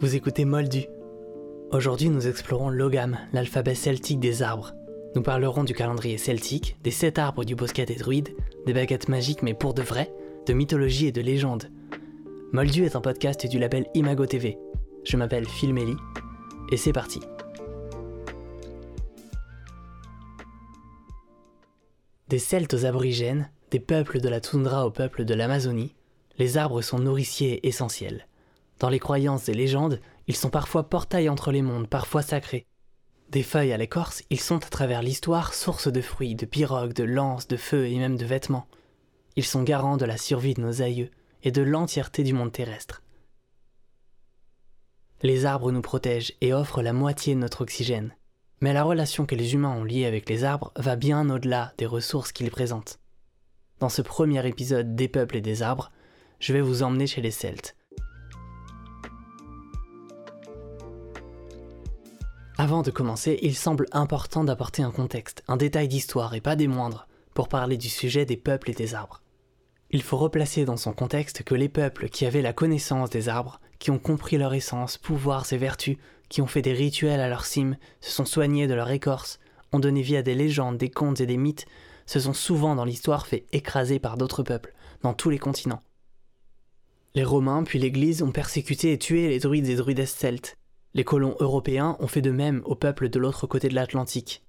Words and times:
Vous 0.00 0.14
écoutez 0.14 0.44
Moldu. 0.44 0.84
Aujourd'hui, 1.72 2.08
nous 2.08 2.28
explorons 2.28 2.70
l'Ogam, 2.70 3.18
l'alphabet 3.32 3.74
celtique 3.74 4.20
des 4.20 4.42
arbres. 4.42 4.72
Nous 5.16 5.22
parlerons 5.22 5.64
du 5.64 5.74
calendrier 5.74 6.18
celtique, 6.18 6.76
des 6.84 6.92
sept 6.92 7.18
arbres 7.18 7.44
du 7.44 7.56
bosquet 7.56 7.84
des 7.84 7.96
druides, 7.96 8.28
des 8.64 8.72
baguettes 8.72 9.08
magiques 9.08 9.42
mais 9.42 9.54
pour 9.54 9.74
de 9.74 9.82
vrai, 9.82 10.14
de 10.46 10.52
mythologie 10.52 11.08
et 11.08 11.12
de 11.12 11.20
légende. 11.20 11.72
Moldu 12.52 12.84
est 12.84 12.94
un 12.94 13.00
podcast 13.00 13.44
du 13.48 13.58
label 13.58 13.86
Imago 13.94 14.24
TV. 14.24 14.56
Je 15.02 15.16
m'appelle 15.16 15.48
Phil 15.48 15.74
Melly, 15.74 15.96
et 16.70 16.76
c'est 16.76 16.92
parti. 16.92 17.18
Des 22.28 22.38
Celtes 22.38 22.74
aux 22.74 22.84
aborigènes, 22.84 23.50
des 23.72 23.80
peuples 23.80 24.20
de 24.20 24.28
la 24.28 24.40
toundra 24.40 24.86
aux 24.86 24.92
peuples 24.92 25.24
de 25.24 25.34
l'Amazonie, 25.34 25.96
les 26.38 26.56
arbres 26.56 26.82
sont 26.82 27.00
nourriciers 27.00 27.66
essentiels. 27.66 28.27
Dans 28.78 28.88
les 28.88 28.98
croyances 28.98 29.48
et 29.48 29.54
légendes, 29.54 30.00
ils 30.26 30.36
sont 30.36 30.50
parfois 30.50 30.88
portails 30.88 31.28
entre 31.28 31.50
les 31.50 31.62
mondes, 31.62 31.88
parfois 31.88 32.22
sacrés. 32.22 32.66
Des 33.30 33.42
feuilles 33.42 33.72
à 33.72 33.76
l'écorce, 33.76 34.22
ils 34.30 34.40
sont 34.40 34.64
à 34.64 34.68
travers 34.68 35.02
l'histoire 35.02 35.52
source 35.52 35.88
de 35.88 36.00
fruits, 36.00 36.34
de 36.34 36.46
pirogues, 36.46 36.94
de 36.94 37.04
lances, 37.04 37.48
de 37.48 37.56
feux 37.56 37.86
et 37.86 37.98
même 37.98 38.16
de 38.16 38.24
vêtements. 38.24 38.66
Ils 39.36 39.44
sont 39.44 39.62
garants 39.62 39.96
de 39.96 40.06
la 40.06 40.16
survie 40.16 40.54
de 40.54 40.62
nos 40.62 40.80
aïeux 40.80 41.10
et 41.42 41.50
de 41.50 41.62
l'entièreté 41.62 42.22
du 42.22 42.32
monde 42.32 42.52
terrestre. 42.52 43.02
Les 45.22 45.44
arbres 45.44 45.72
nous 45.72 45.82
protègent 45.82 46.32
et 46.40 46.54
offrent 46.54 46.82
la 46.82 46.92
moitié 46.92 47.34
de 47.34 47.40
notre 47.40 47.62
oxygène. 47.62 48.14
Mais 48.60 48.72
la 48.72 48.84
relation 48.84 49.26
que 49.26 49.34
les 49.34 49.54
humains 49.54 49.76
ont 49.76 49.84
liée 49.84 50.06
avec 50.06 50.28
les 50.28 50.44
arbres 50.44 50.72
va 50.76 50.96
bien 50.96 51.28
au-delà 51.30 51.72
des 51.78 51.86
ressources 51.86 52.32
qu'ils 52.32 52.50
présentent. 52.50 52.98
Dans 53.78 53.88
ce 53.88 54.02
premier 54.02 54.46
épisode 54.46 54.96
des 54.96 55.08
peuples 55.08 55.36
et 55.36 55.40
des 55.40 55.62
arbres, 55.62 55.92
je 56.40 56.52
vais 56.52 56.60
vous 56.60 56.82
emmener 56.82 57.06
chez 57.06 57.20
les 57.20 57.30
Celtes. 57.30 57.76
Avant 62.60 62.82
de 62.82 62.90
commencer, 62.90 63.38
il 63.42 63.54
semble 63.54 63.86
important 63.92 64.42
d'apporter 64.42 64.82
un 64.82 64.90
contexte, 64.90 65.44
un 65.46 65.56
détail 65.56 65.86
d'histoire 65.86 66.34
et 66.34 66.40
pas 66.40 66.56
des 66.56 66.66
moindres, 66.66 67.06
pour 67.32 67.46
parler 67.46 67.76
du 67.76 67.88
sujet 67.88 68.26
des 68.26 68.36
peuples 68.36 68.72
et 68.72 68.74
des 68.74 68.96
arbres. 68.96 69.22
Il 69.90 70.02
faut 70.02 70.16
replacer 70.16 70.64
dans 70.64 70.76
son 70.76 70.92
contexte 70.92 71.44
que 71.44 71.54
les 71.54 71.68
peuples 71.68 72.08
qui 72.08 72.26
avaient 72.26 72.42
la 72.42 72.52
connaissance 72.52 73.10
des 73.10 73.28
arbres, 73.28 73.60
qui 73.78 73.92
ont 73.92 74.00
compris 74.00 74.38
leur 74.38 74.54
essence, 74.54 74.98
pouvoirs 74.98 75.46
et 75.52 75.56
vertus, 75.56 75.98
qui 76.28 76.42
ont 76.42 76.48
fait 76.48 76.60
des 76.60 76.72
rituels 76.72 77.20
à 77.20 77.28
leur 77.28 77.46
cime, 77.46 77.76
se 78.00 78.10
sont 78.10 78.24
soignés 78.24 78.66
de 78.66 78.74
leur 78.74 78.90
écorce, 78.90 79.38
ont 79.70 79.78
donné 79.78 80.02
vie 80.02 80.16
à 80.16 80.22
des 80.22 80.34
légendes, 80.34 80.78
des 80.78 80.90
contes 80.90 81.20
et 81.20 81.26
des 81.26 81.36
mythes, 81.36 81.66
se 82.06 82.18
sont 82.18 82.34
souvent 82.34 82.74
dans 82.74 82.84
l'histoire 82.84 83.28
fait 83.28 83.46
écraser 83.52 84.00
par 84.00 84.16
d'autres 84.16 84.42
peuples, 84.42 84.74
dans 85.02 85.14
tous 85.14 85.30
les 85.30 85.38
continents. 85.38 85.84
Les 87.14 87.22
Romains 87.22 87.62
puis 87.62 87.78
l'Église 87.78 88.20
ont 88.20 88.32
persécuté 88.32 88.92
et 88.92 88.98
tué 88.98 89.28
les 89.28 89.38
druides 89.38 89.68
et 89.68 89.76
druidesses 89.76 90.16
celtes, 90.16 90.57
les 90.94 91.04
colons 91.04 91.36
européens 91.40 91.96
ont 92.00 92.08
fait 92.08 92.22
de 92.22 92.30
même 92.30 92.62
aux 92.64 92.74
peuples 92.74 93.08
de 93.08 93.18
l'autre 93.18 93.46
côté 93.46 93.68
de 93.68 93.74
l'Atlantique. 93.74 94.44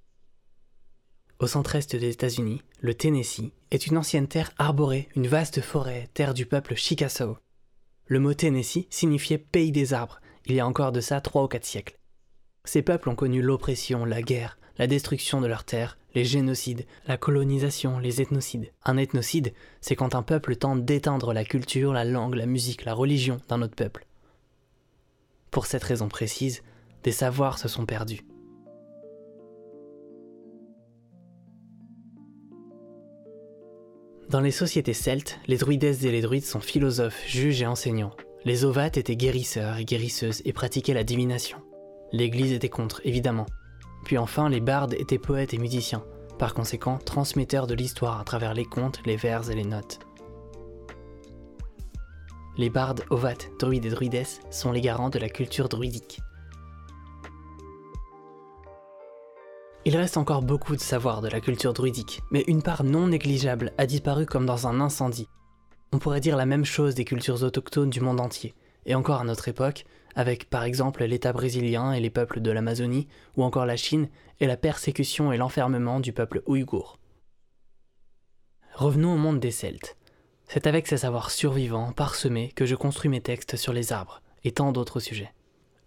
Au 1.38 1.46
centre-est 1.46 1.96
des 1.96 2.10
États-Unis, 2.10 2.62
le 2.80 2.94
Tennessee 2.94 3.52
est 3.70 3.86
une 3.86 3.96
ancienne 3.96 4.28
terre 4.28 4.52
arborée, 4.58 5.08
une 5.16 5.26
vaste 5.26 5.60
forêt, 5.60 6.08
terre 6.12 6.34
du 6.34 6.46
peuple 6.46 6.74
Chickasaw. 6.74 7.38
Le 8.06 8.20
mot 8.20 8.34
Tennessee 8.34 8.86
signifiait 8.90 9.38
pays 9.38 9.72
des 9.72 9.94
arbres, 9.94 10.20
il 10.46 10.54
y 10.54 10.60
a 10.60 10.66
encore 10.66 10.92
de 10.92 11.00
ça 11.00 11.20
trois 11.20 11.44
ou 11.44 11.48
quatre 11.48 11.64
siècles. 11.64 11.98
Ces 12.64 12.82
peuples 12.82 13.08
ont 13.08 13.14
connu 13.14 13.40
l'oppression, 13.40 14.04
la 14.04 14.20
guerre, 14.20 14.58
la 14.76 14.86
destruction 14.86 15.40
de 15.40 15.46
leurs 15.46 15.64
terres, 15.64 15.98
les 16.14 16.24
génocides, 16.24 16.86
la 17.06 17.16
colonisation, 17.16 17.98
les 17.98 18.20
ethnocides. 18.20 18.72
Un 18.84 18.96
ethnocide, 18.96 19.54
c'est 19.80 19.96
quand 19.96 20.14
un 20.14 20.22
peuple 20.22 20.56
tente 20.56 20.84
d'éteindre 20.84 21.32
la 21.32 21.44
culture, 21.44 21.92
la 21.92 22.04
langue, 22.04 22.34
la 22.34 22.46
musique, 22.46 22.84
la 22.84 22.94
religion 22.94 23.40
d'un 23.48 23.62
autre 23.62 23.76
peuple. 23.76 24.06
Pour 25.50 25.66
cette 25.66 25.84
raison 25.84 26.08
précise, 26.08 26.62
des 27.02 27.12
savoirs 27.12 27.58
se 27.58 27.68
sont 27.68 27.86
perdus. 27.86 28.24
Dans 34.28 34.40
les 34.40 34.52
sociétés 34.52 34.94
celtes, 34.94 35.40
les 35.48 35.56
druidesses 35.56 36.04
et 36.04 36.12
les 36.12 36.20
druides 36.20 36.44
sont 36.44 36.60
philosophes, 36.60 37.20
juges 37.26 37.62
et 37.62 37.66
enseignants. 37.66 38.14
Les 38.44 38.64
ovates 38.64 38.96
étaient 38.96 39.16
guérisseurs 39.16 39.78
et 39.78 39.84
guérisseuses 39.84 40.40
et 40.44 40.52
pratiquaient 40.52 40.94
la 40.94 41.02
divination. 41.02 41.58
L'Église 42.12 42.52
était 42.52 42.68
contre, 42.68 43.00
évidemment. 43.04 43.46
Puis 44.04 44.18
enfin, 44.18 44.48
les 44.48 44.60
bardes 44.60 44.94
étaient 44.94 45.18
poètes 45.18 45.52
et 45.52 45.58
musiciens, 45.58 46.04
par 46.38 46.54
conséquent 46.54 46.98
transmetteurs 46.98 47.66
de 47.66 47.74
l'histoire 47.74 48.20
à 48.20 48.24
travers 48.24 48.54
les 48.54 48.64
contes, 48.64 49.00
les 49.04 49.16
vers 49.16 49.50
et 49.50 49.54
les 49.56 49.64
notes. 49.64 49.98
Les 52.60 52.68
bardes, 52.68 53.04
ovates, 53.08 53.50
druides 53.58 53.86
et 53.86 53.88
druidesses 53.88 54.42
sont 54.50 54.70
les 54.70 54.82
garants 54.82 55.08
de 55.08 55.18
la 55.18 55.30
culture 55.30 55.70
druidique. 55.70 56.20
Il 59.86 59.96
reste 59.96 60.18
encore 60.18 60.42
beaucoup 60.42 60.76
de 60.76 60.80
savoir 60.82 61.22
de 61.22 61.28
la 61.28 61.40
culture 61.40 61.72
druidique, 61.72 62.20
mais 62.30 62.44
une 62.48 62.60
part 62.60 62.84
non 62.84 63.06
négligeable 63.06 63.72
a 63.78 63.86
disparu 63.86 64.26
comme 64.26 64.44
dans 64.44 64.66
un 64.66 64.78
incendie. 64.82 65.26
On 65.94 65.98
pourrait 65.98 66.20
dire 66.20 66.36
la 66.36 66.44
même 66.44 66.66
chose 66.66 66.94
des 66.94 67.06
cultures 67.06 67.42
autochtones 67.44 67.88
du 67.88 68.02
monde 68.02 68.20
entier, 68.20 68.52
et 68.84 68.94
encore 68.94 69.22
à 69.22 69.24
notre 69.24 69.48
époque, 69.48 69.86
avec 70.14 70.50
par 70.50 70.64
exemple 70.64 71.02
l'État 71.02 71.32
brésilien 71.32 71.94
et 71.94 72.00
les 72.00 72.10
peuples 72.10 72.42
de 72.42 72.50
l'Amazonie, 72.50 73.08
ou 73.38 73.42
encore 73.42 73.64
la 73.64 73.78
Chine 73.78 74.10
et 74.38 74.46
la 74.46 74.58
persécution 74.58 75.32
et 75.32 75.38
l'enfermement 75.38 75.98
du 75.98 76.12
peuple 76.12 76.42
ouïghour. 76.44 76.98
Revenons 78.74 79.14
au 79.14 79.16
monde 79.16 79.40
des 79.40 79.50
Celtes. 79.50 79.96
C'est 80.52 80.66
avec 80.66 80.88
ces 80.88 80.96
savoirs 80.96 81.30
survivants, 81.30 81.92
parsemés, 81.92 82.50
que 82.56 82.66
je 82.66 82.74
construis 82.74 83.08
mes 83.08 83.20
textes 83.20 83.54
sur 83.54 83.72
les 83.72 83.92
arbres, 83.92 84.20
et 84.42 84.50
tant 84.50 84.72
d'autres 84.72 84.98
sujets. 84.98 85.32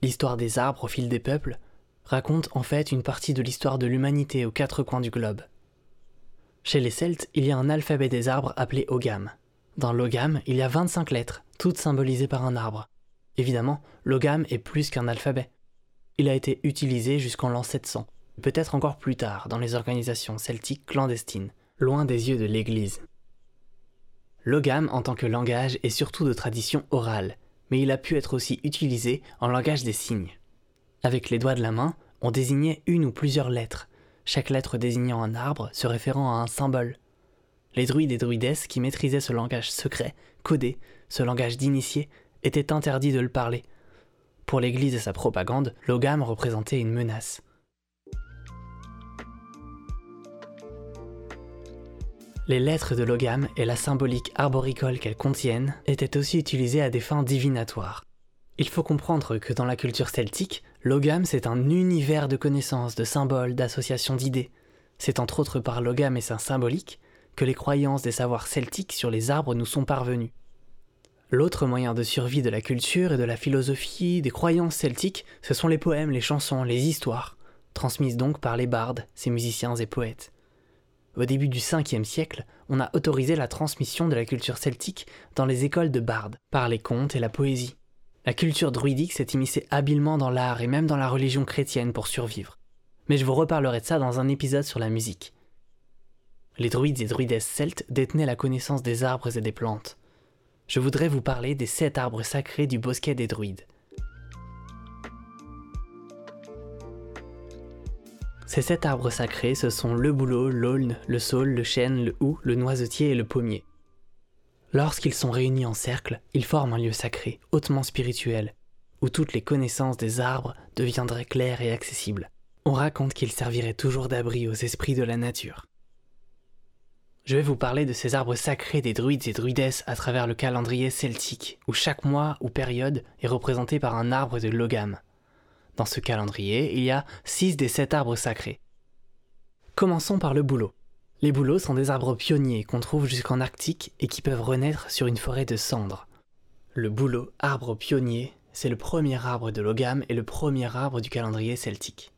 L'histoire 0.01 0.37
des 0.37 0.57
arbres 0.57 0.85
au 0.85 0.87
fil 0.87 1.09
des 1.09 1.19
peuples 1.19 1.59
raconte 2.05 2.47
en 2.53 2.63
fait 2.63 2.93
une 2.93 3.03
partie 3.03 3.33
de 3.33 3.41
l'histoire 3.41 3.77
de 3.77 3.87
l'humanité 3.87 4.45
aux 4.45 4.51
quatre 4.51 4.81
coins 4.81 5.01
du 5.01 5.09
globe. 5.09 5.41
Chez 6.63 6.79
les 6.79 6.91
Celtes, 6.91 7.27
il 7.33 7.43
y 7.45 7.51
a 7.51 7.57
un 7.57 7.69
alphabet 7.69 8.07
des 8.07 8.29
arbres 8.29 8.53
appelé 8.55 8.85
Ogam. 8.87 9.31
Dans 9.75 9.91
l'Ogam, 9.91 10.39
il 10.45 10.55
y 10.55 10.61
a 10.61 10.69
25 10.69 11.11
lettres, 11.11 11.43
toutes 11.59 11.77
symbolisées 11.77 12.29
par 12.29 12.45
un 12.45 12.55
arbre. 12.55 12.87
Évidemment, 13.35 13.81
l'Ogam 14.05 14.45
est 14.49 14.59
plus 14.59 14.89
qu'un 14.89 15.09
alphabet. 15.09 15.49
Il 16.17 16.29
a 16.29 16.35
été 16.35 16.61
utilisé 16.63 17.19
jusqu'en 17.19 17.49
l'an 17.49 17.63
700, 17.63 18.07
peut-être 18.41 18.75
encore 18.75 18.95
plus 18.95 19.17
tard 19.17 19.49
dans 19.49 19.59
les 19.59 19.75
organisations 19.75 20.37
celtiques 20.37 20.85
clandestines, 20.85 21.51
loin 21.79 22.05
des 22.05 22.29
yeux 22.29 22.37
de 22.37 22.45
l'Église. 22.45 23.01
L'ogam 24.45 24.89
en 24.91 25.01
tant 25.01 25.15
que 25.15 25.25
langage 25.25 25.79
est 25.83 25.89
surtout 25.89 26.25
de 26.25 26.33
tradition 26.33 26.83
orale, 26.91 27.37
mais 27.71 27.79
il 27.79 27.91
a 27.91 27.97
pu 27.97 28.17
être 28.17 28.33
aussi 28.33 28.59
utilisé 28.63 29.21
en 29.39 29.47
langage 29.47 29.83
des 29.83 29.93
signes. 29.93 30.37
Avec 31.01 31.29
les 31.29 31.39
doigts 31.39 31.55
de 31.55 31.61
la 31.61 31.71
main, 31.71 31.95
on 32.21 32.31
désignait 32.31 32.81
une 32.85 33.05
ou 33.05 33.11
plusieurs 33.11 33.49
lettres, 33.49 33.87
chaque 34.25 34.49
lettre 34.49 34.77
désignant 34.77 35.21
un 35.21 35.35
arbre 35.35 35.69
se 35.73 35.87
référant 35.87 36.33
à 36.33 36.43
un 36.43 36.47
symbole. 36.47 36.97
Les 37.75 37.85
druides 37.85 38.11
et 38.11 38.17
druidesses 38.17 38.67
qui 38.67 38.79
maîtrisaient 38.79 39.19
ce 39.19 39.33
langage 39.33 39.71
secret, 39.71 40.13
codé, 40.43 40.77
ce 41.09 41.23
langage 41.23 41.57
d'initié, 41.57 42.09
étaient 42.43 42.71
interdits 42.71 43.11
de 43.13 43.19
le 43.19 43.29
parler. 43.29 43.63
Pour 44.45 44.59
l'Église 44.59 44.95
et 44.95 44.99
sa 44.99 45.13
propagande, 45.13 45.73
l'ogam 45.87 46.21
représentait 46.21 46.79
une 46.79 46.91
menace. 46.91 47.41
Les 52.45 52.59
lettres 52.59 52.93
de 52.93 53.03
l'ogam 53.03 53.47
et 53.55 53.63
la 53.63 53.77
symbolique 53.77 54.33
arboricole 54.35 54.99
qu'elles 54.99 55.15
contiennent 55.15 55.75
étaient 55.85 56.17
aussi 56.17 56.37
utilisées 56.37 56.81
à 56.81 56.89
des 56.89 56.99
fins 56.99 57.23
divinatoires. 57.23 58.03
Il 58.57 58.67
faut 58.67 58.83
comprendre 58.83 59.37
que 59.37 59.53
dans 59.53 59.63
la 59.63 59.77
culture 59.77 60.09
celtique, 60.09 60.61
l'ogam 60.81 61.23
c'est 61.23 61.47
un 61.47 61.69
univers 61.69 62.27
de 62.27 62.35
connaissances, 62.35 62.95
de 62.95 63.05
symboles, 63.05 63.55
d'associations 63.55 64.17
d'idées. 64.17 64.51
C'est 64.97 65.19
entre 65.19 65.39
autres 65.39 65.61
par 65.61 65.79
l'ogam 65.79 66.17
et 66.17 66.21
sa 66.21 66.37
symbolique 66.37 66.99
que 67.37 67.45
les 67.45 67.53
croyances 67.53 68.01
des 68.01 68.11
savoirs 68.11 68.47
celtiques 68.47 68.91
sur 68.91 69.09
les 69.09 69.31
arbres 69.31 69.55
nous 69.55 69.65
sont 69.65 69.85
parvenues. 69.85 70.33
L'autre 71.31 71.65
moyen 71.65 71.93
de 71.93 72.03
survie 72.03 72.41
de 72.41 72.49
la 72.49 72.61
culture 72.61 73.13
et 73.13 73.17
de 73.17 73.23
la 73.23 73.37
philosophie, 73.37 74.21
des 74.21 74.31
croyances 74.31 74.75
celtiques, 74.75 75.23
ce 75.41 75.53
sont 75.53 75.69
les 75.69 75.77
poèmes, 75.77 76.11
les 76.11 76.19
chansons, 76.19 76.65
les 76.65 76.89
histoires, 76.89 77.37
transmises 77.73 78.17
donc 78.17 78.41
par 78.41 78.57
les 78.57 78.67
bardes, 78.67 79.07
ces 79.15 79.29
musiciens 79.29 79.75
et 79.75 79.85
poètes. 79.85 80.33
Au 81.15 81.25
début 81.25 81.47
du 81.47 81.59
5e 81.59 82.03
siècle, 82.03 82.45
on 82.69 82.79
a 82.79 82.89
autorisé 82.93 83.35
la 83.35 83.47
transmission 83.47 84.07
de 84.07 84.15
la 84.15 84.25
culture 84.25 84.57
celtique 84.57 85.05
dans 85.35 85.45
les 85.45 85.63
écoles 85.63 85.91
de 85.91 85.99
bardes, 85.99 86.37
par 86.49 86.69
les 86.69 86.79
contes 86.79 87.15
et 87.15 87.19
la 87.19 87.29
poésie. 87.29 87.75
La 88.25 88.33
culture 88.33 88.71
druidique 88.71 89.13
s'est 89.13 89.27
immiscée 89.33 89.67
habilement 89.69 90.17
dans 90.17 90.31
l'art 90.31 90.61
et 90.61 90.67
même 90.67 90.87
dans 90.87 90.97
la 90.97 91.09
religion 91.09 91.45
chrétienne 91.45 91.93
pour 91.93 92.07
survivre. 92.07 92.57
Mais 93.09 93.17
je 93.17 93.25
vous 93.25 93.35
reparlerai 93.35 93.81
de 93.81 93.85
ça 93.85 93.99
dans 93.99 94.19
un 94.19 94.27
épisode 94.27 94.63
sur 94.63 94.79
la 94.79 94.89
musique. 94.89 95.33
Les 96.57 96.69
druides 96.69 97.01
et 97.01 97.05
druidesses 97.05 97.45
celtes 97.45 97.85
détenaient 97.89 98.25
la 98.25 98.35
connaissance 98.35 98.81
des 98.81 99.03
arbres 99.03 99.37
et 99.37 99.41
des 99.41 99.51
plantes. 99.51 99.97
Je 100.67 100.79
voudrais 100.79 101.09
vous 101.09 101.21
parler 101.21 101.53
des 101.53 101.65
sept 101.65 101.97
arbres 101.97 102.23
sacrés 102.23 102.65
du 102.65 102.79
bosquet 102.79 103.13
des 103.13 103.27
druides. 103.27 103.65
Ces 108.53 108.61
sept 108.61 108.85
arbres 108.85 109.09
sacrés, 109.09 109.55
ce 109.55 109.71
sont 109.71 109.95
le 109.95 110.13
bouleau, 110.13 110.47
l'aulne, 110.47 110.97
le 111.07 111.17
saule, 111.17 111.55
le 111.55 111.63
chêne, 111.63 112.05
le 112.05 112.15
hou, 112.19 112.37
le 112.43 112.53
noisetier 112.53 113.09
et 113.09 113.15
le 113.15 113.23
pommier. 113.25 113.65
Lorsqu'ils 114.73 115.15
sont 115.15 115.31
réunis 115.31 115.65
en 115.65 115.73
cercle, 115.73 116.21
ils 116.35 116.45
forment 116.45 116.73
un 116.73 116.77
lieu 116.77 116.91
sacré, 116.91 117.39
hautement 117.51 117.81
spirituel, 117.81 118.53
où 119.01 119.09
toutes 119.09 119.33
les 119.33 119.41
connaissances 119.41 119.97
des 119.97 120.19
arbres 120.19 120.55
deviendraient 120.75 121.25
claires 121.25 121.63
et 121.63 121.71
accessibles. 121.71 122.29
On 122.65 122.73
raconte 122.73 123.15
qu'ils 123.15 123.31
serviraient 123.31 123.73
toujours 123.73 124.07
d'abri 124.07 124.47
aux 124.47 124.53
esprits 124.53 124.93
de 124.93 125.01
la 125.01 125.17
nature. 125.17 125.65
Je 127.25 127.37
vais 127.37 127.41
vous 127.41 127.55
parler 127.55 127.87
de 127.87 127.93
ces 127.93 128.13
arbres 128.13 128.35
sacrés 128.35 128.83
des 128.83 128.93
druides 128.93 129.27
et 129.27 129.33
druidesses 129.33 129.83
à 129.87 129.95
travers 129.95 130.27
le 130.27 130.35
calendrier 130.35 130.91
celtique, 130.91 131.57
où 131.67 131.73
chaque 131.73 132.05
mois 132.05 132.37
ou 132.39 132.49
période 132.49 133.03
est 133.19 133.27
représenté 133.27 133.79
par 133.79 133.95
un 133.95 134.11
arbre 134.11 134.37
de 134.37 134.49
logam. 134.49 134.99
Dans 135.75 135.85
ce 135.85 135.99
calendrier, 135.99 136.73
il 136.75 136.83
y 136.83 136.91
a 136.91 137.05
6 137.23 137.57
des 137.57 137.67
7 137.67 137.93
arbres 137.93 138.15
sacrés. 138.15 138.59
Commençons 139.75 140.19
par 140.19 140.33
le 140.33 140.43
bouleau. 140.43 140.73
Les 141.21 141.31
bouleaux 141.31 141.57
sont 141.57 141.73
des 141.73 141.89
arbres 141.89 142.15
pionniers 142.15 142.63
qu'on 142.63 142.79
trouve 142.79 143.07
jusqu'en 143.07 143.39
Arctique 143.39 143.93
et 143.99 144.07
qui 144.07 144.21
peuvent 144.21 144.41
renaître 144.41 144.91
sur 144.91 145.07
une 145.07 145.17
forêt 145.17 145.45
de 145.45 145.55
cendres. 145.55 146.07
Le 146.73 146.89
bouleau, 146.89 147.31
arbre 147.39 147.75
pionnier, 147.75 148.33
c'est 148.51 148.69
le 148.69 148.75
premier 148.75 149.15
arbre 149.25 149.49
de 149.49 149.61
Logam 149.61 150.03
et 150.09 150.13
le 150.13 150.23
premier 150.23 150.75
arbre 150.75 151.01
du 151.01 151.09
calendrier 151.09 151.55
celtique. 151.55 152.11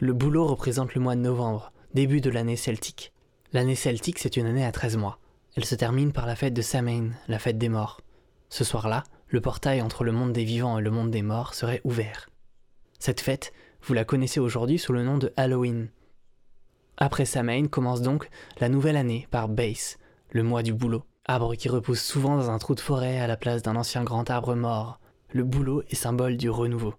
Le 0.00 0.12
bouleau 0.12 0.46
représente 0.46 0.94
le 0.94 1.00
mois 1.00 1.14
de 1.14 1.20
novembre, 1.20 1.72
début 1.94 2.20
de 2.20 2.30
l'année 2.30 2.56
celtique. 2.56 3.12
L'année 3.52 3.76
celtique, 3.76 4.18
c'est 4.18 4.36
une 4.36 4.46
année 4.46 4.64
à 4.64 4.72
13 4.72 4.96
mois. 4.96 5.18
Elle 5.54 5.64
se 5.64 5.74
termine 5.74 6.12
par 6.12 6.26
la 6.26 6.34
fête 6.34 6.54
de 6.54 6.62
Samhain, 6.62 7.10
la 7.28 7.38
fête 7.38 7.58
des 7.58 7.68
morts. 7.68 8.00
Ce 8.48 8.64
soir-là, 8.64 9.04
le 9.28 9.40
portail 9.40 9.82
entre 9.82 10.02
le 10.04 10.12
monde 10.12 10.32
des 10.32 10.44
vivants 10.44 10.78
et 10.78 10.82
le 10.82 10.90
monde 10.90 11.10
des 11.10 11.22
morts 11.22 11.54
serait 11.54 11.82
ouvert. 11.84 12.28
Cette 13.04 13.20
fête, 13.20 13.52
vous 13.82 13.94
la 13.94 14.04
connaissez 14.04 14.38
aujourd'hui 14.38 14.78
sous 14.78 14.92
le 14.92 15.02
nom 15.02 15.18
de 15.18 15.32
Halloween. 15.36 15.88
Après 16.96 17.24
Samhain 17.24 17.66
commence 17.66 18.00
donc 18.00 18.30
la 18.60 18.68
nouvelle 18.68 18.96
année 18.96 19.26
par 19.32 19.48
Base, 19.48 19.98
le 20.30 20.44
mois 20.44 20.62
du 20.62 20.72
bouleau, 20.72 21.02
arbre 21.24 21.56
qui 21.56 21.68
repousse 21.68 22.00
souvent 22.00 22.36
dans 22.36 22.48
un 22.48 22.58
trou 22.58 22.76
de 22.76 22.80
forêt 22.80 23.18
à 23.18 23.26
la 23.26 23.36
place 23.36 23.62
d'un 23.62 23.74
ancien 23.74 24.04
grand 24.04 24.30
arbre 24.30 24.54
mort. 24.54 25.00
Le 25.32 25.42
bouleau 25.42 25.82
est 25.90 25.96
symbole 25.96 26.36
du 26.36 26.48
renouveau. 26.48 26.94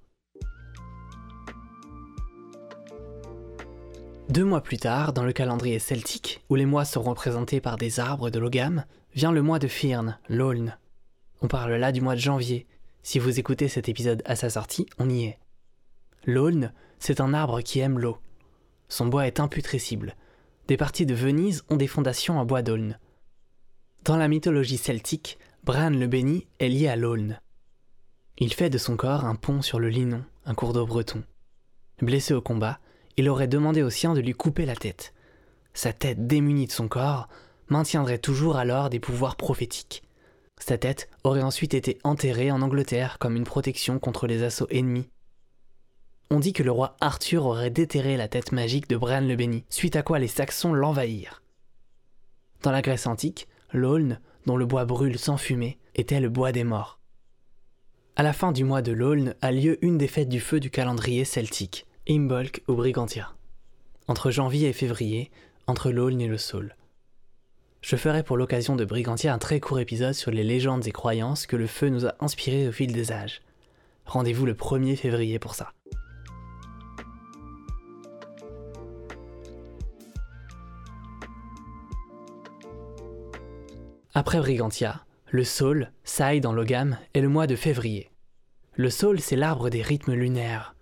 Deux 4.27 4.43
mois 4.43 4.61
plus 4.61 4.79
tard, 4.79 5.13
dans 5.13 5.23
le 5.23 5.31
calendrier 5.31 5.79
celtique, 5.79 6.43
où 6.49 6.55
les 6.55 6.65
mois 6.65 6.83
sont 6.83 7.01
représentés 7.01 7.61
par 7.61 7.77
des 7.77 8.01
arbres 8.01 8.29
de 8.29 8.39
Logam, 8.39 8.83
vient 9.15 9.31
le 9.31 9.41
mois 9.41 9.57
de 9.57 9.69
Firn, 9.69 10.19
l'Aulne. 10.27 10.77
On 11.41 11.47
parle 11.47 11.75
là 11.75 11.93
du 11.93 12.01
mois 12.01 12.15
de 12.15 12.19
janvier. 12.19 12.67
Si 13.03 13.19
vous 13.19 13.39
écoutez 13.39 13.69
cet 13.69 13.87
épisode 13.87 14.21
à 14.25 14.35
sa 14.35 14.49
sortie, 14.49 14.85
on 14.99 15.09
y 15.09 15.23
est. 15.23 15.39
L'Aulne, 16.25 16.71
c'est 16.99 17.19
un 17.19 17.33
arbre 17.33 17.61
qui 17.61 17.79
aime 17.79 17.99
l'eau. 17.99 18.17
Son 18.87 19.07
bois 19.07 19.27
est 19.27 19.41
imputrescible. 19.41 20.15
Des 20.67 20.77
parties 20.77 21.05
de 21.05 21.13
Venise 21.13 21.63
ont 21.69 21.75
des 21.75 21.87
fondations 21.87 22.39
en 22.39 22.45
bois 22.45 22.61
d'aulne. 22.61 22.97
Dans 24.05 24.15
la 24.15 24.29
mythologie 24.29 24.77
celtique, 24.77 25.37
Bran 25.65 25.89
le 25.89 26.07
Béni 26.07 26.47
est 26.59 26.69
lié 26.69 26.87
à 26.87 26.95
l'aulne. 26.95 27.41
Il 28.37 28.53
fait 28.53 28.69
de 28.69 28.77
son 28.77 28.95
corps 28.95 29.25
un 29.25 29.35
pont 29.35 29.61
sur 29.61 29.79
le 29.79 29.89
Linon, 29.89 30.23
un 30.45 30.55
cours 30.55 30.71
d'eau 30.71 30.85
breton. 30.85 31.23
Blessé 32.01 32.33
au 32.33 32.41
combat, 32.41 32.79
il 33.17 33.29
aurait 33.29 33.47
demandé 33.47 33.83
aux 33.83 33.89
siens 33.89 34.13
de 34.13 34.21
lui 34.21 34.33
couper 34.33 34.65
la 34.65 34.75
tête. 34.75 35.13
Sa 35.73 35.91
tête 35.91 36.25
démunie 36.25 36.67
de 36.67 36.71
son 36.71 36.87
corps 36.87 37.27
maintiendrait 37.67 38.17
toujours 38.17 38.55
alors 38.55 38.89
des 38.89 38.99
pouvoirs 38.99 39.35
prophétiques. 39.35 40.03
Sa 40.57 40.77
tête 40.77 41.09
aurait 41.25 41.41
ensuite 41.41 41.73
été 41.73 41.97
enterrée 42.03 42.51
en 42.51 42.61
Angleterre 42.61 43.17
comme 43.19 43.35
une 43.35 43.43
protection 43.43 43.99
contre 43.99 44.27
les 44.27 44.43
assauts 44.43 44.67
ennemis 44.69 45.09
on 46.33 46.39
dit 46.39 46.53
que 46.53 46.63
le 46.63 46.71
roi 46.71 46.97
Arthur 46.99 47.45
aurait 47.45 47.69
déterré 47.69 48.17
la 48.17 48.27
tête 48.27 48.51
magique 48.51 48.89
de 48.89 48.97
Bran 48.97 49.21
le 49.21 49.35
Béni, 49.35 49.65
suite 49.69 49.95
à 49.95 50.01
quoi 50.01 50.17
les 50.17 50.27
Saxons 50.27 50.73
l'envahirent. 50.73 51.43
Dans 52.63 52.71
la 52.71 52.81
Grèce 52.81 53.05
antique, 53.05 53.47
l'aulne, 53.71 54.19
dont 54.47 54.57
le 54.57 54.65
bois 54.65 54.85
brûle 54.85 55.19
sans 55.19 55.37
fumée, 55.37 55.77
était 55.93 56.19
le 56.19 56.29
bois 56.29 56.51
des 56.51 56.63
morts. 56.63 56.99
À 58.15 58.23
la 58.23 58.33
fin 58.33 58.51
du 58.51 58.63
mois 58.63 58.81
de 58.81 58.91
l'aulne 58.91 59.35
a 59.41 59.51
lieu 59.51 59.77
une 59.85 59.99
des 59.99 60.07
fêtes 60.07 60.29
du 60.29 60.39
feu 60.39 60.59
du 60.59 60.71
calendrier 60.71 61.23
celtique, 61.23 61.85
Imbolc 62.09 62.63
ou 62.67 62.73
Brigantia. 62.73 63.33
Entre 64.07 64.31
janvier 64.31 64.69
et 64.69 64.73
février, 64.73 65.29
entre 65.67 65.91
l'aulne 65.91 66.21
et 66.21 66.27
le 66.27 66.39
saule. 66.39 66.75
Je 67.81 67.95
ferai 67.95 68.23
pour 68.23 68.37
l'occasion 68.37 68.75
de 68.75 68.85
Brigantia 68.85 69.33
un 69.33 69.37
très 69.37 69.59
court 69.59 69.79
épisode 69.79 70.13
sur 70.13 70.31
les 70.31 70.43
légendes 70.43 70.87
et 70.87 70.91
croyances 70.91 71.45
que 71.45 71.57
le 71.57 71.67
feu 71.67 71.89
nous 71.89 72.07
a 72.07 72.15
inspirées 72.21 72.67
au 72.67 72.71
fil 72.71 72.91
des 72.91 73.11
âges. 73.11 73.41
Rendez-vous 74.05 74.45
le 74.45 74.53
1er 74.53 74.95
février 74.95 75.37
pour 75.37 75.53
ça. 75.53 75.73
Après 84.15 84.37
Brigantia, 84.37 85.03
le 85.31 85.43
Saul, 85.43 85.91
Sai 86.03 86.39
dans 86.39 86.53
Logam, 86.53 86.99
est 87.15 87.21
le 87.21 87.29
mois 87.29 87.47
de 87.47 87.55
février. 87.55 88.11
Le 88.75 88.91
Saul, 88.91 89.19
c'est 89.19 89.35
l'arbre 89.35 89.71
des 89.71 89.81
rythmes 89.81 90.13
lunaires. 90.13 90.75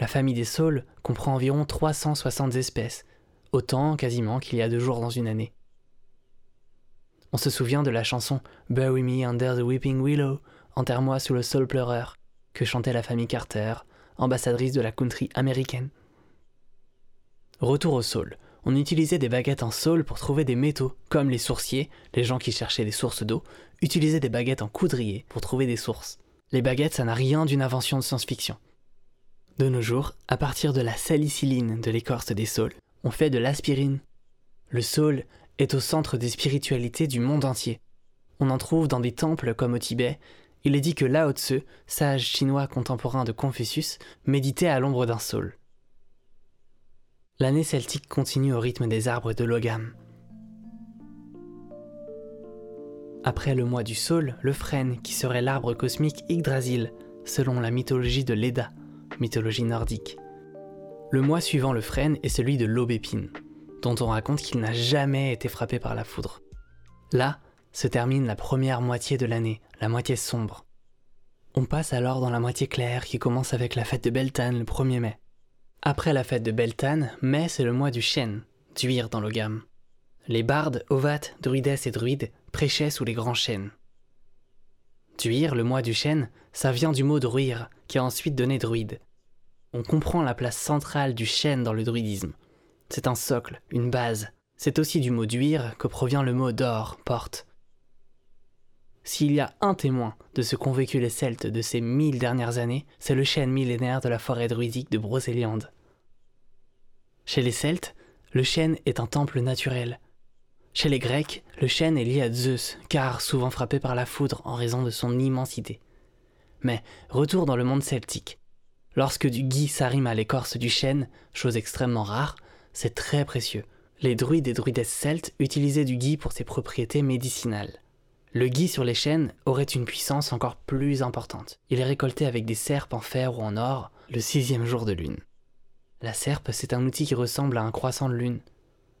La 0.00 0.06
famille 0.06 0.32
des 0.32 0.46
Saules 0.46 0.86
comprend 1.02 1.34
environ 1.34 1.66
360 1.66 2.54
espèces, 2.54 3.04
autant 3.52 3.94
quasiment 3.96 4.38
qu'il 4.38 4.58
y 4.58 4.62
a 4.62 4.70
deux 4.70 4.78
jours 4.78 5.00
dans 5.00 5.10
une 5.10 5.28
année. 5.28 5.52
On 7.32 7.36
se 7.36 7.50
souvient 7.50 7.82
de 7.82 7.90
la 7.90 8.04
chanson 8.04 8.40
Bury 8.70 9.02
Me 9.02 9.26
Under 9.26 9.54
the 9.54 9.62
Weeping 9.62 10.02
Willow, 10.02 10.40
Enterre-moi 10.74 11.18
sous 11.18 11.34
le 11.34 11.42
sol 11.42 11.66
pleureur, 11.66 12.16
que 12.54 12.64
chantait 12.64 12.94
la 12.94 13.02
famille 13.02 13.26
Carter, 13.26 13.74
ambassadrice 14.16 14.72
de 14.72 14.80
la 14.80 14.92
country 14.92 15.28
américaine. 15.34 15.90
Retour 17.60 17.92
au 17.92 18.02
Saul 18.02 18.38
on 18.64 18.76
utilisait 18.76 19.18
des 19.18 19.28
baguettes 19.28 19.62
en 19.62 19.70
saule 19.70 20.04
pour 20.04 20.18
trouver 20.18 20.44
des 20.44 20.56
métaux, 20.56 20.92
comme 21.08 21.30
les 21.30 21.38
sourciers, 21.38 21.90
les 22.14 22.24
gens 22.24 22.38
qui 22.38 22.52
cherchaient 22.52 22.84
des 22.84 22.90
sources 22.90 23.22
d'eau, 23.22 23.42
utilisaient 23.82 24.20
des 24.20 24.28
baguettes 24.28 24.62
en 24.62 24.68
coudrier 24.68 25.24
pour 25.28 25.40
trouver 25.40 25.66
des 25.66 25.76
sources. 25.76 26.18
Les 26.52 26.62
baguettes, 26.62 26.94
ça 26.94 27.04
n'a 27.04 27.14
rien 27.14 27.44
d'une 27.44 27.62
invention 27.62 27.98
de 27.98 28.02
science-fiction. 28.02 28.56
De 29.58 29.68
nos 29.68 29.82
jours, 29.82 30.14
à 30.28 30.36
partir 30.36 30.72
de 30.72 30.80
la 30.80 30.96
salicyline 30.96 31.80
de 31.80 31.90
l'écorce 31.90 32.32
des 32.32 32.46
saules, 32.46 32.74
on 33.04 33.10
fait 33.10 33.30
de 33.30 33.38
l'aspirine. 33.38 33.98
Le 34.70 34.82
saule 34.82 35.24
est 35.58 35.74
au 35.74 35.80
centre 35.80 36.16
des 36.16 36.28
spiritualités 36.28 37.06
du 37.06 37.20
monde 37.20 37.44
entier. 37.44 37.80
On 38.40 38.50
en 38.50 38.58
trouve 38.58 38.86
dans 38.86 39.00
des 39.00 39.12
temples 39.12 39.54
comme 39.54 39.74
au 39.74 39.78
Tibet. 39.78 40.18
Il 40.64 40.76
est 40.76 40.80
dit 40.80 40.94
que 40.94 41.04
Lao 41.04 41.32
Tse, 41.32 41.64
sage 41.86 42.24
chinois 42.24 42.66
contemporain 42.66 43.24
de 43.24 43.32
Confucius, 43.32 43.98
méditait 44.26 44.68
à 44.68 44.78
l'ombre 44.78 45.06
d'un 45.06 45.18
saule. 45.18 45.57
L'année 47.40 47.62
celtique 47.62 48.08
continue 48.08 48.52
au 48.52 48.58
rythme 48.58 48.88
des 48.88 49.06
arbres 49.06 49.32
de 49.32 49.44
Logam. 49.44 49.94
Après 53.22 53.54
le 53.54 53.64
mois 53.64 53.84
du 53.84 53.94
Saule, 53.94 54.36
le 54.42 54.52
frêne, 54.52 55.00
qui 55.02 55.12
serait 55.12 55.40
l'arbre 55.40 55.72
cosmique 55.72 56.24
Yggdrasil, 56.28 56.92
selon 57.24 57.60
la 57.60 57.70
mythologie 57.70 58.24
de 58.24 58.34
Leda, 58.34 58.72
mythologie 59.20 59.62
nordique. 59.62 60.16
Le 61.12 61.22
mois 61.22 61.40
suivant 61.40 61.72
le 61.72 61.80
frêne 61.80 62.18
est 62.24 62.28
celui 62.28 62.56
de 62.56 62.66
l'aubépine, 62.66 63.30
dont 63.82 63.94
on 64.00 64.06
raconte 64.06 64.40
qu'il 64.40 64.58
n'a 64.58 64.72
jamais 64.72 65.32
été 65.32 65.48
frappé 65.48 65.78
par 65.78 65.94
la 65.94 66.02
foudre. 66.02 66.40
Là 67.12 67.38
se 67.70 67.86
termine 67.86 68.26
la 68.26 68.34
première 68.34 68.80
moitié 68.80 69.16
de 69.16 69.26
l'année, 69.26 69.60
la 69.80 69.88
moitié 69.88 70.16
sombre. 70.16 70.64
On 71.54 71.66
passe 71.66 71.92
alors 71.92 72.20
dans 72.20 72.30
la 72.30 72.40
moitié 72.40 72.66
claire 72.66 73.04
qui 73.04 73.20
commence 73.20 73.54
avec 73.54 73.76
la 73.76 73.84
fête 73.84 74.02
de 74.02 74.10
Beltane 74.10 74.58
le 74.58 74.64
1er 74.64 74.98
mai. 74.98 75.18
Après 75.82 76.12
la 76.12 76.24
fête 76.24 76.42
de 76.42 76.50
Beltane, 76.50 77.12
mai 77.22 77.48
c'est 77.48 77.64
le 77.64 77.72
mois 77.72 77.90
du 77.90 78.02
chêne, 78.02 78.42
d'huir 78.74 79.08
dans 79.08 79.20
Logam. 79.20 79.62
Les 80.26 80.42
bardes, 80.42 80.84
ovates, 80.90 81.34
druidesses 81.40 81.86
et 81.86 81.90
druides 81.90 82.30
prêchaient 82.52 82.90
sous 82.90 83.04
les 83.04 83.14
grands 83.14 83.34
chênes. 83.34 83.70
Duir, 85.18 85.54
le 85.54 85.64
mois 85.64 85.82
du 85.82 85.94
chêne, 85.94 86.30
ça 86.52 86.72
vient 86.72 86.92
du 86.92 87.04
mot 87.04 87.18
druir, 87.18 87.70
qui 87.86 87.98
a 87.98 88.04
ensuite 88.04 88.34
donné 88.34 88.58
druide. 88.58 89.00
On 89.72 89.82
comprend 89.82 90.22
la 90.22 90.34
place 90.34 90.56
centrale 90.56 91.14
du 91.14 91.26
chêne 91.26 91.62
dans 91.62 91.72
le 91.72 91.84
druidisme. 91.84 92.34
C'est 92.88 93.06
un 93.06 93.14
socle, 93.14 93.60
une 93.70 93.90
base. 93.90 94.28
C'est 94.56 94.78
aussi 94.78 95.00
du 95.00 95.10
mot 95.10 95.26
duir 95.26 95.76
que 95.78 95.88
provient 95.88 96.22
le 96.22 96.34
mot 96.34 96.52
d'or, 96.52 96.98
porte. 97.04 97.47
S'il 99.08 99.32
y 99.32 99.40
a 99.40 99.54
un 99.62 99.72
témoin 99.72 100.14
de 100.34 100.42
ce 100.42 100.54
qu'ont 100.54 100.70
vécu 100.70 101.00
les 101.00 101.08
Celtes 101.08 101.46
de 101.46 101.62
ces 101.62 101.80
mille 101.80 102.18
dernières 102.18 102.58
années, 102.58 102.84
c'est 102.98 103.14
le 103.14 103.24
chêne 103.24 103.50
millénaire 103.50 104.02
de 104.02 104.10
la 104.10 104.18
forêt 104.18 104.48
druidique 104.48 104.92
de 104.92 104.98
Brocéliande. 104.98 105.72
Chez 107.24 107.40
les 107.40 107.50
Celtes, 107.50 107.94
le 108.32 108.42
chêne 108.42 108.76
est 108.84 109.00
un 109.00 109.06
temple 109.06 109.40
naturel. 109.40 109.98
Chez 110.74 110.90
les 110.90 110.98
Grecs, 110.98 111.42
le 111.58 111.68
chêne 111.68 111.96
est 111.96 112.04
lié 112.04 112.20
à 112.20 112.30
Zeus, 112.30 112.76
car 112.90 113.22
souvent 113.22 113.48
frappé 113.48 113.80
par 113.80 113.94
la 113.94 114.04
foudre 114.04 114.42
en 114.44 114.54
raison 114.56 114.82
de 114.82 114.90
son 114.90 115.18
immensité. 115.18 115.80
Mais 116.60 116.82
retour 117.08 117.46
dans 117.46 117.56
le 117.56 117.64
monde 117.64 117.82
celtique. 117.82 118.38
Lorsque 118.94 119.26
du 119.26 119.42
gui 119.42 119.68
s'arrime 119.68 120.06
à 120.06 120.14
l'écorce 120.14 120.58
du 120.58 120.68
chêne, 120.68 121.08
chose 121.32 121.56
extrêmement 121.56 122.04
rare, 122.04 122.36
c'est 122.74 122.94
très 122.94 123.24
précieux. 123.24 123.64
Les 124.02 124.14
druides 124.14 124.48
et 124.48 124.52
druidesses 124.52 124.92
celtes 124.92 125.34
utilisaient 125.38 125.86
du 125.86 125.96
gui 125.96 126.18
pour 126.18 126.32
ses 126.32 126.44
propriétés 126.44 127.00
médicinales. 127.00 127.80
Le 128.34 128.48
gui 128.48 128.68
sur 128.68 128.84
les 128.84 128.94
chênes 128.94 129.32
aurait 129.46 129.64
une 129.64 129.86
puissance 129.86 130.34
encore 130.34 130.56
plus 130.56 131.02
importante. 131.02 131.60
Il 131.70 131.80
est 131.80 131.84
récolté 131.84 132.26
avec 132.26 132.44
des 132.44 132.54
serpes 132.54 132.92
en 132.92 133.00
fer 133.00 133.38
ou 133.38 133.42
en 133.42 133.56
or 133.56 133.90
le 134.10 134.20
sixième 134.20 134.66
jour 134.66 134.84
de 134.84 134.92
lune. 134.92 135.16
La 136.02 136.12
serpe, 136.12 136.50
c'est 136.52 136.74
un 136.74 136.84
outil 136.84 137.06
qui 137.06 137.14
ressemble 137.14 137.56
à 137.56 137.62
un 137.62 137.70
croissant 137.70 138.08
de 138.08 138.14
lune. 138.14 138.40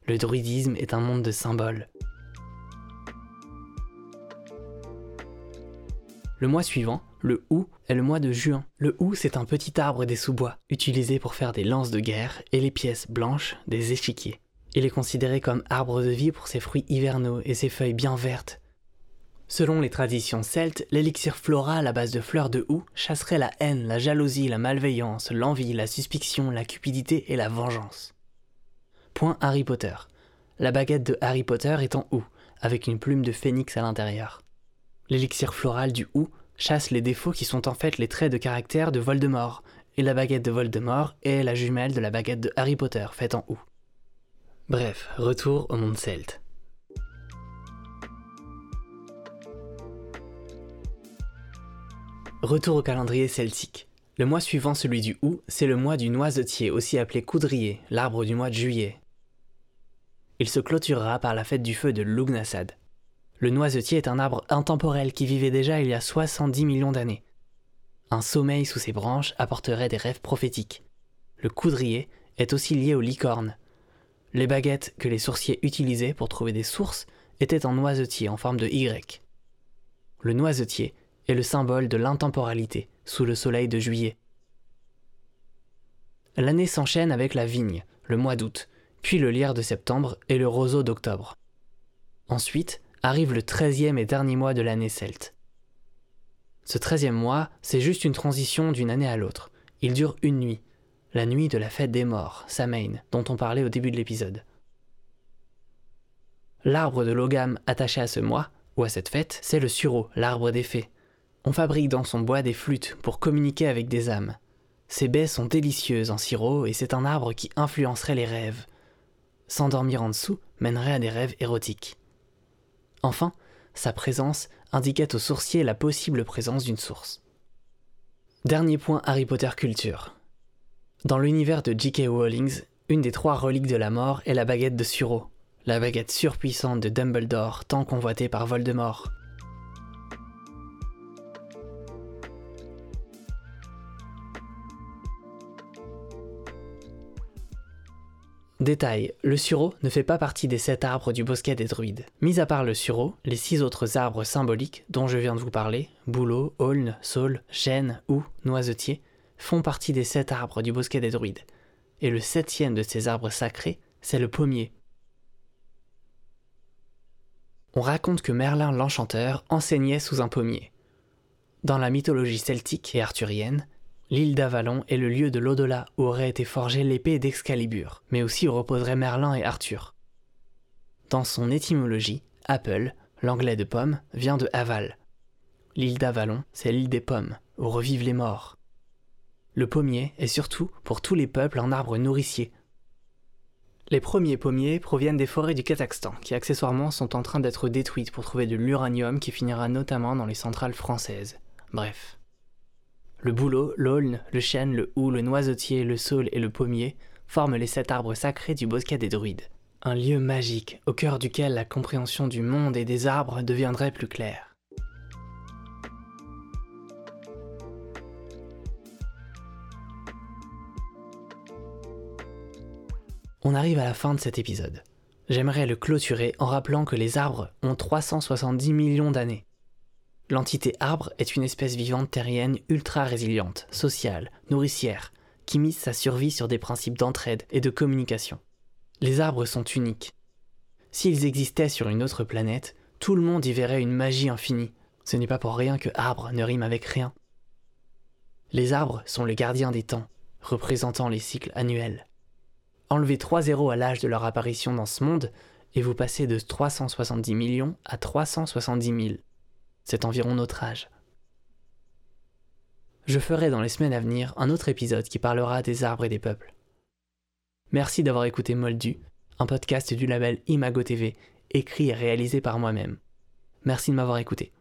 Le 0.06 0.16
druidisme 0.16 0.76
est 0.76 0.94
un 0.94 1.00
monde 1.00 1.22
de 1.22 1.30
symboles. 1.30 1.88
Le 6.38 6.48
mois 6.48 6.62
suivant, 6.62 7.02
le 7.20 7.44
hou 7.50 7.66
est 7.88 7.94
le 7.94 8.02
mois 8.02 8.20
de 8.20 8.32
juin. 8.32 8.64
Le 8.78 8.96
hou, 8.98 9.14
c'est 9.14 9.36
un 9.36 9.44
petit 9.44 9.78
arbre 9.78 10.06
des 10.06 10.16
sous-bois, 10.16 10.56
utilisé 10.70 11.18
pour 11.18 11.34
faire 11.34 11.52
des 11.52 11.64
lances 11.64 11.90
de 11.90 12.00
guerre 12.00 12.42
et 12.52 12.60
les 12.60 12.70
pièces 12.70 13.10
blanches 13.10 13.56
des 13.66 13.92
échiquiers. 13.92 14.40
Il 14.74 14.86
est 14.86 14.90
considéré 14.90 15.40
comme 15.40 15.64
arbre 15.68 16.02
de 16.02 16.10
vie 16.10 16.32
pour 16.32 16.46
ses 16.46 16.60
fruits 16.60 16.84
hivernaux 16.88 17.40
et 17.44 17.54
ses 17.54 17.68
feuilles 17.68 17.94
bien 17.94 18.16
vertes. 18.16 18.60
Selon 19.50 19.80
les 19.80 19.88
traditions 19.88 20.42
celtes, 20.42 20.86
l'élixir 20.90 21.36
floral 21.36 21.86
à 21.86 21.92
base 21.92 22.10
de 22.10 22.20
fleurs 22.20 22.50
de 22.50 22.66
hou 22.68 22.84
chasserait 22.94 23.38
la 23.38 23.50
haine, 23.60 23.86
la 23.86 23.98
jalousie, 23.98 24.46
la 24.46 24.58
malveillance, 24.58 25.30
l'envie, 25.32 25.72
la 25.72 25.86
suspicion, 25.86 26.50
la 26.50 26.66
cupidité 26.66 27.32
et 27.32 27.36
la 27.36 27.48
vengeance. 27.48 28.14
Point 29.14 29.38
Harry 29.40 29.64
Potter. 29.64 29.94
La 30.58 30.70
baguette 30.70 31.04
de 31.04 31.16
Harry 31.22 31.44
Potter 31.44 31.76
est 31.80 31.96
en 31.96 32.06
hou, 32.10 32.22
avec 32.60 32.86
une 32.86 32.98
plume 32.98 33.24
de 33.24 33.32
phénix 33.32 33.74
à 33.78 33.82
l'intérieur. 33.82 34.42
L'élixir 35.08 35.54
floral 35.54 35.92
du 35.92 36.06
hou 36.12 36.28
chasse 36.58 36.90
les 36.90 37.00
défauts 37.00 37.32
qui 37.32 37.46
sont 37.46 37.68
en 37.68 37.74
fait 37.74 37.96
les 37.96 38.08
traits 38.08 38.30
de 38.30 38.36
caractère 38.36 38.92
de 38.92 39.00
Voldemort, 39.00 39.62
et 39.96 40.02
la 40.02 40.12
baguette 40.12 40.44
de 40.44 40.50
Voldemort 40.50 41.16
est 41.22 41.42
la 41.42 41.54
jumelle 41.54 41.94
de 41.94 42.00
la 42.00 42.10
baguette 42.10 42.40
de 42.40 42.52
Harry 42.56 42.76
Potter 42.76 43.06
faite 43.12 43.34
en 43.34 43.44
hou. 43.48 43.58
Bref, 44.68 45.08
retour 45.16 45.66
au 45.70 45.76
monde 45.76 45.96
celte. 45.96 46.42
Retour 52.42 52.76
au 52.76 52.82
calendrier 52.82 53.26
celtique. 53.26 53.88
Le 54.16 54.24
mois 54.24 54.40
suivant 54.40 54.74
celui 54.74 55.00
du 55.00 55.18
août, 55.22 55.42
c'est 55.48 55.66
le 55.66 55.74
mois 55.74 55.96
du 55.96 56.08
noisetier, 56.08 56.70
aussi 56.70 56.96
appelé 56.96 57.20
coudrier, 57.20 57.80
l'arbre 57.90 58.24
du 58.24 58.36
mois 58.36 58.48
de 58.48 58.54
juillet. 58.54 58.96
Il 60.38 60.48
se 60.48 60.60
clôturera 60.60 61.18
par 61.18 61.34
la 61.34 61.42
fête 61.42 61.64
du 61.64 61.74
feu 61.74 61.92
de 61.92 62.02
Lugnasad. 62.02 62.76
Le 63.38 63.50
noisetier 63.50 63.98
est 63.98 64.06
un 64.06 64.20
arbre 64.20 64.44
intemporel 64.50 65.12
qui 65.12 65.26
vivait 65.26 65.50
déjà 65.50 65.80
il 65.80 65.88
y 65.88 65.94
a 65.94 66.00
70 66.00 66.64
millions 66.64 66.92
d'années. 66.92 67.24
Un 68.12 68.20
sommeil 68.20 68.64
sous 68.64 68.78
ses 68.78 68.92
branches 68.92 69.34
apporterait 69.38 69.88
des 69.88 69.96
rêves 69.96 70.20
prophétiques. 70.20 70.84
Le 71.38 71.48
coudrier 71.48 72.08
est 72.36 72.52
aussi 72.52 72.76
lié 72.76 72.94
aux 72.94 73.00
licornes. 73.00 73.56
Les 74.32 74.46
baguettes 74.46 74.94
que 75.00 75.08
les 75.08 75.18
sourciers 75.18 75.58
utilisaient 75.62 76.14
pour 76.14 76.28
trouver 76.28 76.52
des 76.52 76.62
sources 76.62 77.06
étaient 77.40 77.66
en 77.66 77.72
noisetier 77.72 78.28
en 78.28 78.36
forme 78.36 78.58
de 78.58 78.68
Y. 78.68 79.22
Le 80.20 80.34
noisetier 80.34 80.94
est 81.28 81.34
le 81.34 81.42
symbole 81.42 81.88
de 81.88 81.96
l'intemporalité 81.96 82.88
sous 83.04 83.24
le 83.24 83.34
soleil 83.34 83.68
de 83.68 83.78
juillet. 83.78 84.16
L'année 86.36 86.66
s'enchaîne 86.66 87.12
avec 87.12 87.34
la 87.34 87.46
vigne, 87.46 87.84
le 88.04 88.16
mois 88.16 88.36
d'août, 88.36 88.68
puis 89.02 89.18
le 89.18 89.30
lierre 89.30 89.54
de 89.54 89.62
septembre 89.62 90.18
et 90.28 90.38
le 90.38 90.48
roseau 90.48 90.82
d'octobre. 90.82 91.34
Ensuite 92.28 92.80
arrive 93.02 93.32
le 93.32 93.42
treizième 93.42 93.98
et 93.98 94.04
dernier 94.04 94.36
mois 94.36 94.54
de 94.54 94.62
l'année 94.62 94.88
celte. 94.88 95.34
Ce 96.64 96.78
treizième 96.78 97.14
mois, 97.14 97.50
c'est 97.62 97.80
juste 97.80 98.04
une 98.04 98.12
transition 98.12 98.72
d'une 98.72 98.90
année 98.90 99.08
à 99.08 99.16
l'autre. 99.16 99.50
Il 99.80 99.94
dure 99.94 100.16
une 100.22 100.38
nuit, 100.38 100.60
la 101.14 101.24
nuit 101.24 101.48
de 101.48 101.58
la 101.58 101.70
fête 101.70 101.90
des 101.90 102.04
morts, 102.04 102.44
Samhain, 102.46 103.00
dont 103.10 103.24
on 103.28 103.36
parlait 103.36 103.64
au 103.64 103.68
début 103.68 103.90
de 103.90 103.96
l'épisode. 103.96 104.44
L'arbre 106.64 107.04
de 107.04 107.12
Logam 107.12 107.58
attaché 107.66 108.00
à 108.00 108.06
ce 108.06 108.20
mois, 108.20 108.50
ou 108.76 108.84
à 108.84 108.88
cette 108.88 109.08
fête, 109.08 109.38
c'est 109.42 109.60
le 109.60 109.68
sureau, 109.68 110.10
l'arbre 110.14 110.50
des 110.50 110.62
fées. 110.62 110.90
On 111.44 111.52
fabrique 111.52 111.88
dans 111.88 112.04
son 112.04 112.20
bois 112.20 112.42
des 112.42 112.52
flûtes 112.52 112.96
pour 113.02 113.18
communiquer 113.18 113.68
avec 113.68 113.88
des 113.88 114.10
âmes. 114.10 114.36
Ces 114.88 115.08
baies 115.08 115.26
sont 115.26 115.46
délicieuses 115.46 116.10
en 116.10 116.18
sirop 116.18 116.66
et 116.66 116.72
c'est 116.72 116.94
un 116.94 117.04
arbre 117.04 117.32
qui 117.32 117.50
influencerait 117.56 118.14
les 118.14 118.26
rêves 118.26 118.66
s'endormir 119.48 120.02
en 120.02 120.08
dessous 120.08 120.38
mènerait 120.60 120.92
à 120.92 120.98
des 120.98 121.08
rêves 121.08 121.34
érotiques. 121.40 121.96
Enfin, 123.02 123.32
sa 123.74 123.92
présence 123.92 124.48
indiquait 124.72 125.14
aux 125.14 125.18
sourciers 125.18 125.64
la 125.64 125.74
possible 125.74 126.24
présence 126.24 126.64
d'une 126.64 126.76
source. 126.76 127.22
Dernier 128.44 128.78
point 128.78 129.02
Harry 129.04 129.26
Potter 129.26 129.50
culture. 129.56 130.14
Dans 131.04 131.18
l'univers 131.18 131.62
de 131.62 131.74
J.K. 131.76 132.02
Rowling, 132.08 132.60
une 132.88 133.00
des 133.00 133.12
trois 133.12 133.34
reliques 133.34 133.66
de 133.66 133.76
la 133.76 133.90
mort 133.90 134.20
est 134.26 134.34
la 134.34 134.44
baguette 134.44 134.76
de 134.76 134.84
Suro, 134.84 135.26
la 135.66 135.80
baguette 135.80 136.10
surpuissante 136.10 136.80
de 136.80 136.88
Dumbledore 136.88 137.64
tant 137.64 137.84
convoitée 137.84 138.28
par 138.28 138.46
Voldemort. 138.46 139.08
Détail, 148.60 149.12
le 149.22 149.36
sureau 149.36 149.74
ne 149.84 149.88
fait 149.88 150.02
pas 150.02 150.18
partie 150.18 150.48
des 150.48 150.58
sept 150.58 150.82
arbres 150.82 151.12
du 151.12 151.22
bosquet 151.22 151.54
des 151.54 151.66
druides. 151.66 152.04
Mis 152.20 152.40
à 152.40 152.46
part 152.46 152.64
le 152.64 152.74
sureau, 152.74 153.14
les 153.24 153.36
six 153.36 153.62
autres 153.62 153.96
arbres 153.96 154.24
symboliques 154.24 154.84
dont 154.88 155.06
je 155.06 155.16
viens 155.16 155.36
de 155.36 155.40
vous 155.40 155.50
parler, 155.50 155.88
bouleau, 156.08 156.54
aulne, 156.58 156.96
saule, 157.00 157.44
chêne 157.50 158.02
ou 158.08 158.24
noisetier, 158.44 159.00
font 159.36 159.62
partie 159.62 159.92
des 159.92 160.02
sept 160.02 160.32
arbres 160.32 160.60
du 160.62 160.72
bosquet 160.72 161.00
des 161.00 161.12
druides. 161.12 161.38
Et 162.00 162.10
le 162.10 162.18
septième 162.18 162.74
de 162.74 162.82
ces 162.82 163.06
arbres 163.06 163.30
sacrés, 163.30 163.78
c'est 164.00 164.18
le 164.18 164.28
pommier. 164.28 164.72
On 167.74 167.80
raconte 167.80 168.22
que 168.22 168.32
Merlin 168.32 168.72
l'Enchanteur 168.72 169.44
enseignait 169.50 170.00
sous 170.00 170.20
un 170.20 170.28
pommier. 170.28 170.72
Dans 171.62 171.78
la 171.78 171.90
mythologie 171.90 172.38
celtique 172.38 172.92
et 172.96 173.02
arthurienne, 173.02 173.68
L'île 174.10 174.34
d'Avalon 174.34 174.84
est 174.88 174.96
le 174.96 175.10
lieu 175.10 175.30
de 175.30 175.38
l'au-delà 175.38 175.84
où 175.98 176.04
aurait 176.04 176.30
été 176.30 176.44
forgée 176.44 176.82
l'épée 176.82 177.18
d'Excalibur, 177.18 178.02
mais 178.10 178.22
aussi 178.22 178.48
où 178.48 178.54
reposeraient 178.54 178.96
Merlin 178.96 179.34
et 179.34 179.44
Arthur. 179.44 179.94
Dans 181.10 181.24
son 181.24 181.50
étymologie, 181.50 182.22
Apple, 182.46 182.94
l'anglais 183.22 183.56
de 183.56 183.64
pomme, 183.64 184.00
vient 184.14 184.38
de 184.38 184.48
aval. 184.54 184.96
L'île 185.76 185.98
d'Avalon, 185.98 186.42
c'est 186.52 186.72
l'île 186.72 186.88
des 186.88 187.02
pommes, 187.02 187.36
où 187.58 187.68
revivent 187.68 188.02
les 188.02 188.14
morts. 188.14 188.56
Le 189.54 189.66
pommier 189.66 190.14
est 190.18 190.26
surtout, 190.26 190.70
pour 190.84 191.02
tous 191.02 191.14
les 191.14 191.26
peuples, 191.26 191.60
un 191.60 191.72
arbre 191.72 191.98
nourricier. 191.98 192.50
Les 193.90 194.00
premiers 194.00 194.36
pommiers 194.36 194.80
proviennent 194.80 195.16
des 195.16 195.26
forêts 195.26 195.54
du 195.54 195.62
Kazakhstan, 195.62 196.12
qui 196.22 196.34
accessoirement 196.34 196.90
sont 196.90 197.14
en 197.14 197.22
train 197.22 197.40
d'être 197.40 197.68
détruites 197.68 198.10
pour 198.10 198.24
trouver 198.24 198.46
de 198.46 198.56
l'uranium 198.56 199.20
qui 199.20 199.32
finira 199.32 199.68
notamment 199.68 200.16
dans 200.16 200.26
les 200.26 200.34
centrales 200.34 200.74
françaises. 200.74 201.38
Bref. 201.72 202.18
Le 203.20 203.32
bouleau, 203.32 203.74
l'aulne, 203.76 204.20
le 204.32 204.38
chêne, 204.38 204.76
le 204.76 204.92
hou, 204.94 205.10
le 205.10 205.22
noisetier, 205.22 205.82
le 205.82 205.96
saule 205.96 206.28
et 206.30 206.38
le 206.38 206.50
pommier 206.50 206.96
forment 207.26 207.56
les 207.56 207.66
sept 207.66 207.90
arbres 207.90 208.14
sacrés 208.14 208.54
du 208.54 208.68
bosquet 208.68 208.96
des 208.96 209.08
druides. 209.08 209.42
Un 209.82 209.96
lieu 209.96 210.20
magique 210.20 210.80
au 210.86 210.92
cœur 210.92 211.18
duquel 211.18 211.54
la 211.54 211.64
compréhension 211.64 212.28
du 212.28 212.42
monde 212.42 212.76
et 212.76 212.84
des 212.84 213.08
arbres 213.08 213.42
deviendrait 213.42 213.90
plus 213.90 214.06
claire. 214.06 214.54
On 223.42 223.54
arrive 223.54 223.80
à 223.80 223.84
la 223.84 223.94
fin 223.94 224.14
de 224.14 224.20
cet 224.20 224.38
épisode. 224.38 224.84
J'aimerais 225.28 225.66
le 225.66 225.74
clôturer 225.74 226.34
en 226.38 226.46
rappelant 226.46 226.84
que 226.84 226.96
les 226.96 227.18
arbres 227.18 227.50
ont 227.64 227.74
370 227.74 228.72
millions 228.72 229.10
d'années. 229.10 229.44
L'entité 230.30 230.74
arbre 230.78 231.10
est 231.18 231.36
une 231.36 231.42
espèce 231.42 231.74
vivante 231.74 232.10
terrienne 232.10 232.58
ultra 232.68 233.04
résiliente, 233.04 233.66
sociale, 233.70 234.30
nourricière, 234.50 235.12
qui 235.46 235.58
mise 235.58 235.78
sa 235.78 235.94
survie 235.94 236.30
sur 236.30 236.48
des 236.48 236.58
principes 236.58 236.98
d'entraide 236.98 237.44
et 237.50 237.62
de 237.62 237.70
communication. 237.70 238.38
Les 239.00 239.20
arbres 239.20 239.46
sont 239.46 239.64
uniques. 239.64 240.12
S'ils 240.90 241.24
existaient 241.24 241.70
sur 241.70 241.88
une 241.88 242.02
autre 242.02 242.24
planète, 242.24 242.76
tout 242.98 243.14
le 243.14 243.22
monde 243.22 243.46
y 243.46 243.54
verrait 243.54 243.80
une 243.80 243.92
magie 243.92 244.28
infinie. 244.28 244.72
Ce 245.04 245.16
n'est 245.16 245.26
pas 245.26 245.38
pour 245.38 245.56
rien 245.56 245.78
que 245.78 245.88
arbre 245.94 246.30
ne 246.32 246.44
rime 246.44 246.62
avec 246.62 246.84
rien. 246.84 247.14
Les 248.52 248.74
arbres 248.74 249.02
sont 249.06 249.24
les 249.24 249.34
gardiens 249.34 249.70
des 249.70 249.82
temps, 249.82 250.08
représentant 250.42 251.08
les 251.08 251.20
cycles 251.20 251.52
annuels. 251.54 252.06
Enlevez 252.90 253.16
3 253.16 253.42
zéros 253.42 253.70
à 253.70 253.76
l'âge 253.76 254.00
de 254.00 254.08
leur 254.08 254.24
apparition 254.24 254.74
dans 254.74 254.86
ce 254.86 255.04
monde, 255.04 255.32
et 255.74 255.80
vous 255.80 255.94
passez 255.94 256.26
de 256.26 256.38
370 256.38 257.34
millions 257.34 257.76
à 257.86 257.96
370 257.96 259.06
000 259.08 259.18
c'est 259.88 260.04
environ 260.04 260.34
notre 260.34 260.62
âge. 260.62 260.90
Je 263.06 263.18
ferai 263.18 263.48
dans 263.48 263.62
les 263.62 263.70
semaines 263.70 263.94
à 263.94 264.00
venir 264.00 264.34
un 264.36 264.50
autre 264.50 264.68
épisode 264.68 265.08
qui 265.08 265.18
parlera 265.18 265.62
des 265.62 265.82
arbres 265.82 266.04
et 266.04 266.10
des 266.10 266.18
peuples. 266.18 266.52
Merci 267.72 268.02
d'avoir 268.02 268.26
écouté 268.26 268.54
Moldu, 268.54 268.98
un 269.38 269.46
podcast 269.46 269.94
du 269.94 270.06
label 270.06 270.42
Imago 270.46 270.82
TV, 270.82 271.16
écrit 271.50 271.88
et 271.88 271.94
réalisé 271.94 272.42
par 272.42 272.58
moi-même. 272.58 272.98
Merci 273.64 273.90
de 273.90 273.96
m'avoir 273.96 274.18
écouté. 274.18 274.52